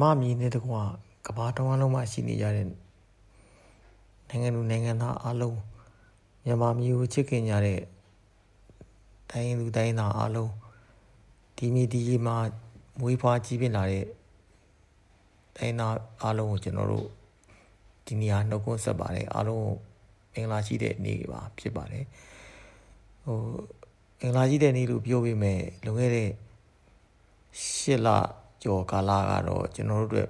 [0.00, 0.82] မမြည်တဲ့တကွာ
[1.26, 2.66] ကဘာတဝမ်းလုံးမှာရှိနေကြတဲ့
[4.28, 5.58] နိုင်ငံလူနိုင်ငံသားအလုံး
[6.44, 7.80] မြန်မာမျိုးကိုချစ်ခင်ကြတဲ့
[9.30, 10.52] တိုင်းလူတိုင်းသားအလုံး
[11.56, 12.36] ဒီမီဒီမှာ
[13.00, 14.06] မွေးဖွားကြီးပြင်းလာတဲ့
[15.56, 17.08] တိုင်းသားအလုံးကိုကျွန်တော်တို့
[18.06, 19.66] ဒီနေရာနှုတ်ခွန်းဆက်ပါတယ်အလုံး
[20.32, 22.04] မင်္ဂလာရှိတဲ့နေ့ပါဖြစ်ပါတယ်
[23.24, 23.38] ဟို
[24.20, 26.30] မင်္ဂလာရှိတဲ့နေ့လို့ပြောပေးမယ်လွန်ခဲ့တဲ့
[27.82, 28.08] ၈လ
[28.62, 30.28] ကျော်ကာလကတော့ကျွန်တော်တို့အတွက်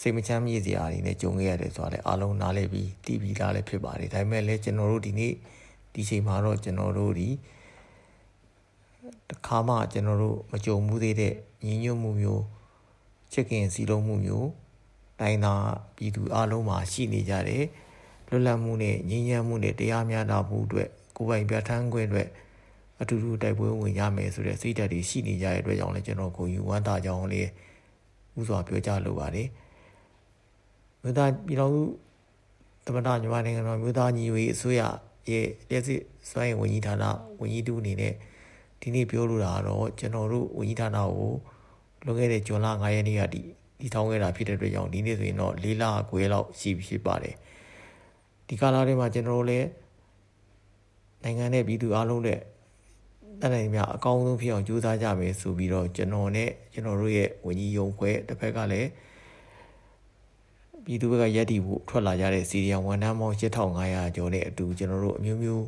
[0.00, 5.32] စိတ်မချမ်းမြေ့စရာတွေနဲ့ကြုံခဲ့ရတယ်ဆိုတာလည်းအားလုံးနားလည်ပြီးသိပြီးသားလည်းဖြစ်ပါတယ်ဒါပေမဲ့လည်းကျွန်တော်တို့ဒီနေ့
[5.94, 7.28] ဒီချိန်မှာတော့ကျွန်တော်တို့ဒီ
[9.30, 12.42] တခါမှကျွန်တော်တို့မကြုံမှုသေးတဲ့ညီညွတ်မှုမျိုး
[13.32, 14.48] ချစ်ခင်စီလုံးမှုမျိုး
[15.20, 17.64] တိုင်းသားပြည်သူအလုံးမှာရှိနေကြတယ်
[18.28, 22.28] လွတ်လပ်မှုနဲ့ငြိမ်းချမ်းမှုနဲ့တရားမျှတမှုအတွက်ကိုယ်ပိုင်ပြဋ္ဌာန်းခွင့်အတွက်
[23.00, 27.48] အတူတူတိုက်ပွဲဝင်ရမယ်ဆိုတဲ့စိတ်ဓာတ်တွေရှိနေကြတဲ့အတွက်ကြောင့်လည်းကျွန်တော်ကိုယူဝမ်းသာကြောင်းလေး
[28.38, 29.48] ဥစွာပြောကြားလိုပါတယ်
[31.02, 31.82] မြို့သားပြည်တော်စု
[32.84, 34.82] သမ္မတမြန်မာနိုင်ငံတော်မြို့သားညီညွတ်ရေးအစိုးရ
[35.30, 37.04] ရဲ့လက်စစ်စွမ်းရည်ဝန်ကြီးဌာန
[37.40, 38.14] ဝန်ကြီးတူအနေနဲ့
[38.80, 41.32] ဒီနေ့ပြောလိုတာကတော့ကျွန်တော်တို့ဝန်ကြီးဌာနကို
[42.04, 43.40] လွန်ခဲ့တဲ့ဇွန်လ9ရက်နေ့ကဒီ
[43.80, 47.34] ဒီထောင်းခဲ့တာဖြစ်တဲ့အတွက်ကြောင့်ဒီနေ့ဆိုရင်တော့၄လခွဲလောက်ရှိပြီဖြစ်ပါတယ်
[48.48, 49.66] ဒီကာလထဲမှာကျွန်တော်တို့လည်း
[51.22, 52.40] နိုင်ငံနဲ့ပြည်သူအလုံးနဲ့
[53.40, 58.88] တန်နိုင်မြအကောင်းဆုံးဖြစ်အောင်ကြိုးစားကြမယ်ဆိုပြီးတော့ကျွန်တော်နဲ့ကျွန်တော်တို့ရဲ့ဝန်ကြီးရုံခွဲတစ်ဖက်ကလည်း
[60.84, 65.64] ပြည်သူဘက်ကရက်တီဖို့ထွက်လာကြတဲ့စီရီယံဝန်ထမ်းပေါင်း8500ကျော်နဲ့အတူကျွန်တော်တို့အမျိုးမျိုး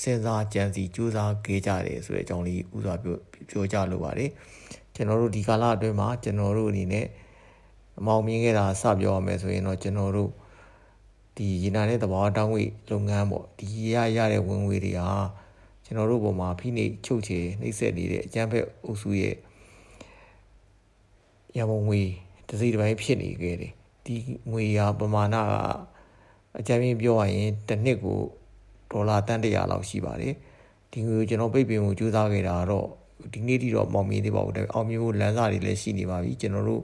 [0.00, 3.16] စဉ်းစားကြံစီကြိုးစားခဲ့ကြတယ်ဆိုတဲ့အကြောင်းလေးဥစွာပြော
[3.50, 4.30] ပြောကြလိုပါတယ်
[4.94, 7.06] ကျွန်တော်တို့ဒီကာလအတွင်းမှာကျွန်တော်တို့အနေနဲ့
[7.98, 10.30] အမောင်မြင်ခဲ့တာစပြောရမယ်ဆိုရင်တော့ကျွန်တော်တို့
[11.36, 15.10] ဒီရေနာတဲ့သဘာဝတောင်းဝေးလုပ်ငန်းပေါ့ဒီရရတဲ့ဝင်ငွေတွေဟာ
[15.86, 19.34] ကျွန်တော်တို့ဘုံမှာဖိနှိပ်ချုပ်ချယ်နှိပ်စက်နေတဲ့အကြမ်းဖက်အုပ်စုရဲ့
[21.56, 22.00] ရမုံငွေ
[22.48, 23.72] တစိတစ်ပိုင်းဖြစ်နေခဲ့တယ်
[24.06, 24.16] ဒီ
[24.50, 25.52] ငွေရာပမာဏက
[26.58, 28.18] အကြမ်းဖျင်းပြောရရင်တစ်နှစ်ကို
[28.90, 30.34] ဒေါ်လာတန်တရာလောက်ရှိပါတယ်
[30.92, 32.86] ဒီငွေကိုကျွန်တော်ပိတ်ပင်မှုကြိုးစားခဲ့တာတော့
[33.32, 36.82] ဒီနေ့ထိတော့မောင်မြင်သေးပါဘူးဒါပေမဲ့အောင်မြင်ဖို့လမ်းစာတွေလည်းရှိနေပါပြီကျွန်တော်တို့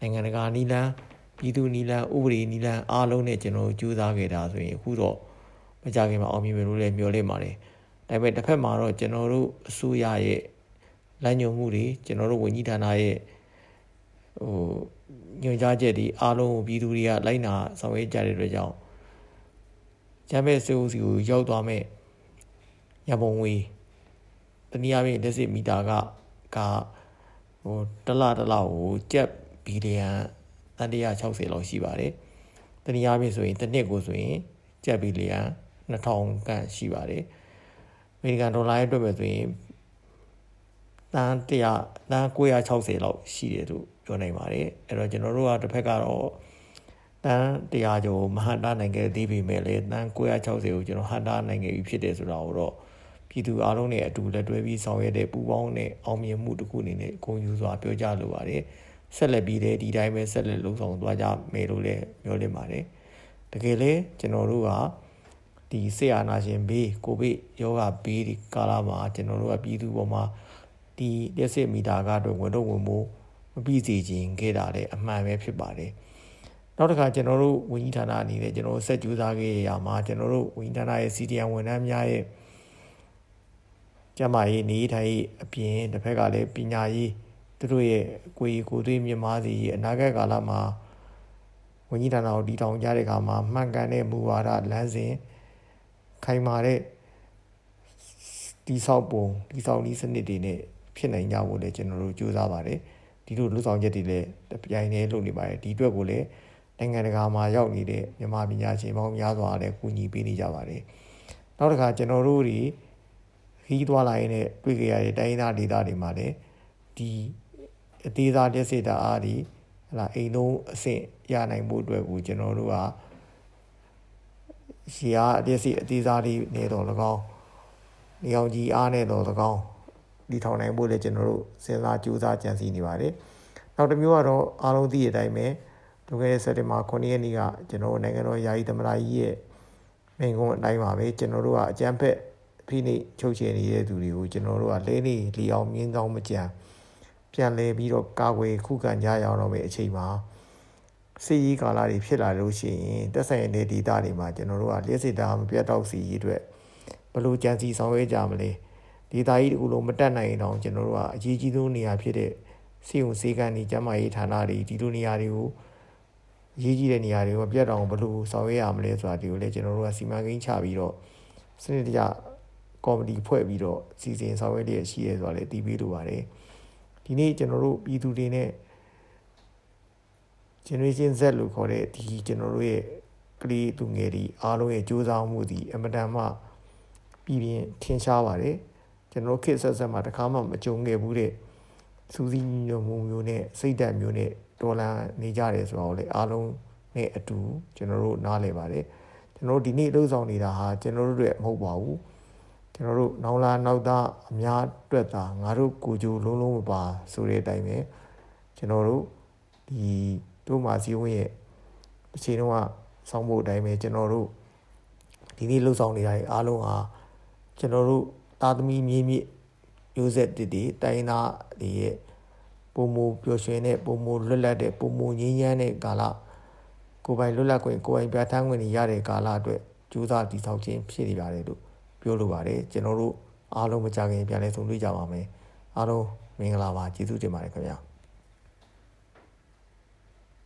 [0.00, 0.90] နိုင်ငံတကာနီလန်း
[1.38, 5.16] ပြည်သူနီလန်းဥပဒေနီလန်းအားလုံးနဲ့ကျွန်တော်ကြိုးစားခဲ့တာဆိုရင်အခုတော့
[5.82, 7.54] မကြခင်မှာအောင်မြင်မယ်လို့လည်းမျှော်လင့်ပါတယ်
[8.12, 10.42] ဒါပေမဲ့တစ်ဖက်မှာတော့ကျွန်တော်တို့အစိုးရရဲ့
[11.24, 13.16] လမ်းညွှန်မှုတွေကျွန်တော်တို့ဝန်ကြီးဌာနရဲ့
[14.40, 14.54] ဟို
[15.42, 18.74] ညွှန်ကြားချက်တွေအားလုံးကိုပြည်သူတွေကလိုက်နာဆောင်ရွက်ကြတဲ့အတွက်ကြောင့်
[20.30, 21.82] ဂျမ်းမဲ့စေဦးစီကိုရောက်သွားမဲ့
[23.10, 23.62] ရပုံဝေး
[24.70, 25.90] တနည်းအားဖြင့်လက်စစ်မီတာက
[26.56, 26.58] က
[27.62, 29.28] ဟိုတလတလကိုကျပ်
[29.64, 30.08] ဘီလီယံ
[30.78, 32.12] 160လောက်ရှိပါတယ်
[32.84, 34.36] တနည်းအားဖြင့်ဆိုရင်တစ်နှစ်ကိုဆိုရင်
[34.84, 35.40] ကျပ်ဘီလီယံ
[35.92, 37.41] 2000ခန့်ရှိပါတယ်အ
[38.22, 39.48] မေရိကန်ဒေါ်လာရဲ့အတွက်ပဲဆိုရင်
[41.14, 46.28] တန်း100တန်း960လောက်ရှိတယ်လို့ပြောနိုင်ပါတယ်အဲ့တော့ကျွန်တော်တို့ကတစ်ဖက်ကတော့
[47.24, 52.74] တန်း100ကျော်မဟန်တာနိုင်ခဲ့သေးပေမဲ့လည်းတန်း960ကိုကျွန်တော်ဟန်တာနိုင်ခဲ့ပြီဖြစ်တယ်ဆိုတာကိုတော့
[53.28, 58.62] ပြည်သူအားလုံးနဲ့အတူလက်တွဲပြီးဆောင်ရွက်တဲ့ပူးပေါင်းတဲ့အောင်မြင်မှုတစ်ခုအနေနဲ့ဂုဏ်ယူစွာပြောကြားလိုပါတယ်
[59.16, 62.84] ဆက်လက်ပြီးတဲ့ဒီတိုင်းပဲဆက်လက်လှုပ်ဆောင်သွားကြမယ်လို့လည်းပြောလင့်ပါတယ်
[63.52, 64.70] တကယ်လဲကျွန်တော်တို့က
[65.72, 70.22] ဒီဆေးအာနာရှင်ဘေးကိုဗစ်ယောဂဘေးဒီကာလမှာကျွန်တော်တို့ကပြည်သူပေါ်မှာ
[70.98, 73.06] ဒီလက်စစ်မီတာကတော့ဝင်တော့ဝင်ဖို့
[73.54, 75.90] မပြီးစီခြင်းခဲ့တာလည်းအမှန်ပဲဖြစ်ပါတယ်
[76.76, 82.24] နောက်တစ်ခါကျွန်တော်တို့ဝန်ကြီးဌာနအနေနဲ့ကျွန်တော်တို့ဆက်ကြိုးစားခဲ့ရမှာကျွန်တော်တို့ဝန်ကြီးဌာနရဲ့ CDN ဝန်ထမ်းများရဲ့
[84.18, 87.10] ကျမရေးနေထိုင်ရေးအပြင်တစ်ဖက်ကလည်းပညာရေး
[87.58, 88.04] သူတို့ရဲ့
[88.38, 90.60] ကိုယ်ကိုယ်သွေးမြမားစီအနာဂတ်ကာလမှာ
[91.90, 95.12] ဝန်ကြီးဌာနကိုတည်ထောင်ကြတဲ့အခါမှာမှန်ကန်တဲ့မူဝါဒလမ်းစဉ်
[96.24, 96.78] ခိုင်မာတဲ့
[98.66, 99.24] ဒီဆောက်ပုံ
[99.54, 100.58] ဒီဆောက်နည်းစနစ်တွေနဲ့
[100.96, 102.78] ဖြစ်နိုင်ကြဖို့လည်းကျွန်တော်တို့ကြိုးစားပါတယ်
[103.26, 106.26] ဒီလိုလှုပ်ဆောင်ချက်တွေလည်းတပြိုင်တည်းလုပ်နေပါတယ်ဒီအတွက်ကိုလည်း
[106.78, 110.82] နိုင်ငံတကာမှာရောက်နေတဲ့မြန်မာပညာရှင်ပေါင်းများစွာလည်းကူညီပေးနေကြပါတယ်
[111.58, 112.60] နောက်တစ်ခါကျွန်တော်တို့တွေ
[113.66, 116.34] ခီးသွားလာရင်းနဲ့တွေ့ကြရတဲ့တိုင်းသားဒေသတွေမှာလည်း
[116.96, 117.10] ဒီ
[118.06, 119.34] အသေးစားလက်စစ်တာအားဒီ
[119.88, 121.02] ဟလာအိမ်လုံးအဆင့်
[121.32, 122.76] ရနိုင်ဖို့အတွက်ကိုကျွန်တော်တို့က
[124.94, 127.20] ရှီယာအလက်စစ်အသေးစားလေးနေတော့၎င်း
[128.24, 129.60] နေအောင်ကြီးအားနဲ့တော့၎င်း
[130.30, 133.12] ဒီထောင်နိုင်ဖို့လည်းကျွန်တော်တို့စဉ်းစားကြိုးစားကြံစည်နေပါတယ်
[133.76, 135.46] နောက်တစ်မျိုးကတော့အားလုံးသိတဲ့အတိုင်းပဲ
[136.08, 139.34] ဒုက္ခရဲ့စက်တင်ဘာ9ရက်နေ့ကကျွန်တော်နိုင်ငံတော်ယာယီသမ္မတကြီးရဲ့
[140.18, 142.16] မိန့်ခွန်းအတိုင်းပါပဲကျွန်တော်တို့ကအကြမ်းဖက်
[142.68, 146.42] ဖိနှိပ်ချုပ်ချယ်နေတဲ့သူတွေကိုကျွန်တော်တို့ကလဲနေလီအောင်မြင်းကောင်းမကြံ
[147.32, 150.06] ပြန်လဲပြီးတော့ကာကွယ်ခုခံကြရအောင်တော့မယ့်အချိန်မှာ
[151.24, 156.40] စီရီကာလာတွေဖြစ်လာလို့ရှိရင်တက်ဆိုင်တဲ့ဒေတာတွေမှာကျွန်တော်တို့ကလျှက်စစ်တာမပြတ်တော့စီရေးအတွက်
[157.12, 158.50] ဘလို့ကြံစီဆောင်ရွက်ကြမလဲ
[159.12, 162.30] ဒေတာကြီးတကူလုံးမတက်နိုင်အောင်ကျွန်တော်တို့ကအရေးကြီးဆုံးနေရာဖြစ်တဲ့
[162.86, 165.48] စီုံစေကန်ဒီကျမ်းမာရေးဌာနတွေဒီလိုနေရာတွေကို
[166.62, 170.94] ရေးကြီးတဲ့နေရာတွေကိုပြတ်တောင်ဘလို့ဆောင်ရွက်ရမလဲဆိုတာဒီကိုလည်းကျွန်တော်တို့ကစီမံကိန်းချပြီးတော့
[171.62, 172.00] စနစ်တကျ
[172.86, 176.22] ကော်မတီဖွဲ့ပြီးတော့စီစဉ်ဆောင်ရွက်ရရှိရဲဆိုတာလည်းတည်ပြီးလိုပါတယ်
[177.04, 178.48] ဒီနေ့ကျွန်တော်တို့ပြည်သူတွေနဲ့
[180.66, 182.82] generation Z လို့ခေါ်တဲ့ဒီကျွန်တော်တို့ရဲ့
[183.42, 186.22] ကလေးသူငယ်တွေအားလုံးရဲ့ကြိုးစားမှုဒီအမတန်မှ
[187.24, 188.56] ပြည်ပြင်းထင်ရှားပါတယ်
[189.12, 191.32] ကျွန်တော်ခေတ်ဆက်ဆက်မှာတခါမှမကြုံခဲ့ဘူးတဲ့
[192.14, 194.30] စူးစီးညွှန်မှုမျိုးနဲ့စိတ်ဓာတ်မျိုးနဲ့
[194.60, 196.50] တော်လန်နေကြတယ်ဆိုတော့လေအားလုံး
[196.96, 197.38] နဲ့အတူ
[197.76, 198.84] ကျွန်တော်တို့နားလည်ပါတယ်
[199.34, 201.98] ကျွန်တော်တို့ဒီနေ့လှုပ်ဆောင်နေတာဟာကျွန်တော်တို့တွေမဟုတ်ပါဘူး
[202.74, 206.82] ကျွန်တော်တို့နောင်လာနောက်သားအများအတွက်သာငါတို့ကိုကြိုလုံးလုံးမပါ
[207.12, 207.76] ဆိုတဲ့အတိုင်းပဲ
[208.56, 209.02] ကျွန်တော်တို့
[209.68, 209.90] ဒီ
[210.46, 211.30] တို့မာစီဝင်းရဲ့
[212.16, 212.56] အချိန်တုန်းက
[213.10, 214.28] ဆောင်းဖို့အတိုင်းပဲကျွန်တော်တို့
[215.36, 216.74] ဒီနေ့လှုပ်ဆောင်နေတာအားလုံးဟာ
[217.58, 218.04] ကျွန်တော်တို့
[218.40, 219.24] သားသမီးမြေးမြစ်
[219.94, 221.30] မျိုးဆက်တည်တည်တိုင်းသား
[221.60, 221.94] တွေရဲ့
[222.74, 226.02] ပုံမူပျော်ရွှင်တဲ့ပုံမူလွတ်လပ်တဲ့ပုံမူငြိမ်းချမ်းတဲ့ကာလ
[227.04, 229.60] ကိုယ်ပိုင်လွတ်လပ်ခွင့်ကိုယ်ပိုင်ပြဋ္ဌာန်းခွင့်တွေရတဲ့ကာလအတွက်
[229.92, 231.60] ကြိုးစားတည်ဆောက်ခြင်းဖြစ်နေပါတယ်လို့
[232.00, 233.14] ပြောလိုပါတယ်ကျွန်တော်တို့
[233.56, 235.26] အားလုံးမကြခင်ပြန်လဲဆုံတွေ့ကြပါမယ်
[235.76, 236.06] အားလုံး
[236.38, 237.91] မင်္ဂလာပါကျေးဇူးတင်ပါတယ်ခင်ဗျာ